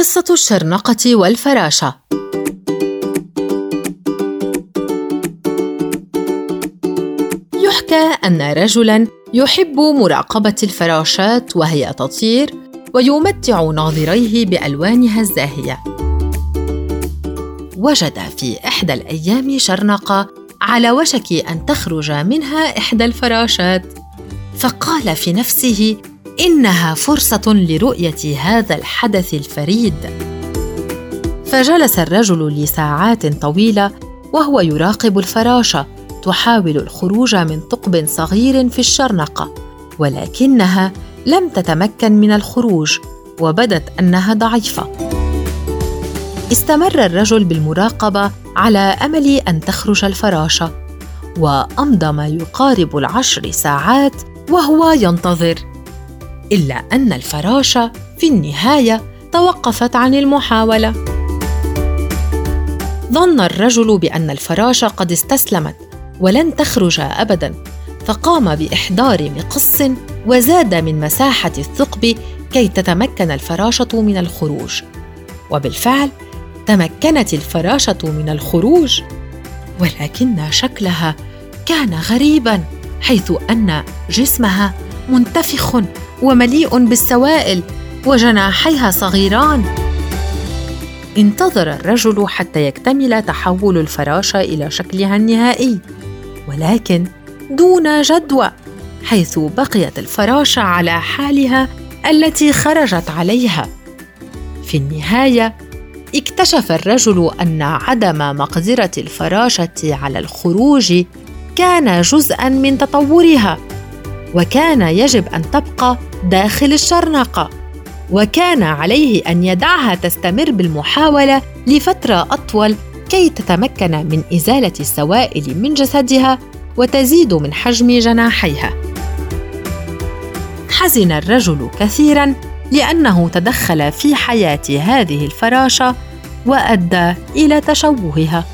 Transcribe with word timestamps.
قصة 0.00 0.24
الشرنقة 0.30 1.16
والفراشة 1.16 1.94
يحكى 7.54 8.10
أن 8.24 8.42
رجلاً 8.52 9.06
يحب 9.34 9.80
مراقبة 9.80 10.54
الفراشات 10.62 11.56
وهي 11.56 11.92
تطير 11.92 12.54
ويمتع 12.94 13.62
ناظريه 13.62 14.46
بألوانها 14.46 15.20
الزاهية. 15.20 15.80
وجد 17.76 18.18
في 18.38 18.58
إحدى 18.66 18.92
الأيام 18.92 19.58
شرنقة 19.58 20.28
على 20.60 20.90
وشك 20.90 21.32
أن 21.32 21.66
تخرج 21.66 22.10
منها 22.10 22.78
إحدى 22.78 23.04
الفراشات، 23.04 23.86
فقال 24.58 25.16
في 25.16 25.32
نفسه: 25.32 25.96
إنها 26.40 26.94
فرصة 26.94 27.42
لرؤية 27.46 28.38
هذا 28.38 28.74
الحدث 28.74 29.34
الفريد. 29.34 29.94
فجلس 31.46 31.98
الرجل 31.98 32.48
لساعات 32.48 33.26
طويلة 33.26 33.90
وهو 34.32 34.60
يراقب 34.60 35.18
الفراشه 35.18 35.86
تحاول 36.22 36.76
الخروج 36.76 37.36
من 37.36 37.60
ثقب 37.70 38.06
صغير 38.06 38.68
في 38.68 38.78
الشرنقه 38.78 39.54
ولكنها 39.98 40.92
لم 41.26 41.48
تتمكن 41.48 42.12
من 42.12 42.32
الخروج 42.32 42.98
وبدت 43.40 43.92
أنها 44.00 44.34
ضعيفة. 44.34 44.90
استمر 46.52 47.06
الرجل 47.06 47.44
بالمراقبة 47.44 48.30
على 48.56 48.78
أمل 48.78 49.26
أن 49.28 49.60
تخرج 49.60 50.04
الفراشه 50.04 50.70
وأمضى 51.38 52.12
ما 52.12 52.26
يقارب 52.26 52.96
العشر 52.96 53.50
ساعات 53.50 54.14
وهو 54.50 54.90
ينتظر. 54.90 55.69
إلا 56.52 56.74
أن 56.92 57.12
الفراشه 57.12 57.92
في 58.18 58.28
النهاية 58.28 59.02
توقفت 59.32 59.96
عن 59.96 60.14
المحاولة. 60.14 60.92
ظن 63.12 63.40
الرجل 63.40 63.98
بأن 63.98 64.30
الفراشه 64.30 64.86
قد 64.86 65.12
استسلمت 65.12 65.76
ولن 66.20 66.56
تخرج 66.56 67.00
ابدا 67.00 67.54
فقام 68.06 68.54
بإحضار 68.54 69.30
مقص 69.36 69.82
وزاد 70.26 70.74
من 70.74 71.00
مساحة 71.00 71.52
الثقب 71.58 72.14
كي 72.52 72.68
تتمكن 72.68 73.30
الفراشة 73.30 73.88
من 73.92 74.16
الخروج. 74.16 74.82
وبالفعل 75.50 76.10
تمكنت 76.66 77.34
الفراشة 77.34 77.98
من 78.04 78.28
الخروج 78.28 79.02
ولكن 79.80 80.50
شكلها 80.50 81.14
كان 81.66 81.94
غريبا 81.94 82.64
حيث 83.00 83.32
أن 83.50 83.82
جسمها 84.10 84.74
منتفخ. 85.08 85.82
ومليء 86.22 86.78
بالسوائل 86.78 87.62
وجناحيها 88.06 88.90
صغيران. 88.90 89.64
انتظر 91.18 91.72
الرجل 91.72 92.28
حتى 92.28 92.66
يكتمل 92.66 93.22
تحول 93.22 93.78
الفراشه 93.78 94.40
إلى 94.40 94.70
شكلها 94.70 95.16
النهائي 95.16 95.78
ولكن 96.48 97.04
دون 97.50 98.02
جدوى 98.02 98.50
حيث 99.04 99.38
بقيت 99.38 99.98
الفراشه 99.98 100.62
على 100.62 101.00
حالها 101.00 101.68
التي 102.10 102.52
خرجت 102.52 103.10
عليها. 103.10 103.68
في 104.64 104.76
النهاية 104.76 105.56
اكتشف 106.14 106.72
الرجل 106.72 107.30
أن 107.40 107.62
عدم 107.62 108.18
مقدره 108.18 108.90
الفراشه 108.98 109.68
على 109.84 110.18
الخروج 110.18 111.04
كان 111.56 112.02
جزءا 112.02 112.48
من 112.48 112.78
تطورها. 112.78 113.58
وكان 114.34 114.82
يجب 114.82 115.28
أن 115.34 115.50
تبقى 115.50 115.98
داخل 116.24 116.72
الشرنقه 116.72 117.50
وكان 118.10 118.62
عليه 118.62 119.22
أن 119.28 119.44
يدعها 119.44 119.94
تستمر 119.94 120.50
بالمحاولة 120.50 121.42
لفترة 121.66 122.28
أطول 122.30 122.74
كي 123.08 123.30
تتمكن 123.30 123.90
من 123.90 124.22
إزالة 124.34 124.72
السوائل 124.80 125.58
من 125.62 125.74
جسدها 125.74 126.38
وتزيد 126.76 127.34
من 127.34 127.52
حجم 127.52 127.98
جناحيها. 127.98 128.70
حزن 130.70 131.12
الرجل 131.12 131.70
كثيرا 131.80 132.34
لأنه 132.72 133.28
تدخل 133.28 133.92
في 133.92 134.14
حياة 134.14 134.62
هذه 134.70 135.24
الفراشة 135.24 135.94
وأدى 136.46 137.14
إلى 137.36 137.60
تشوهها. 137.60 138.44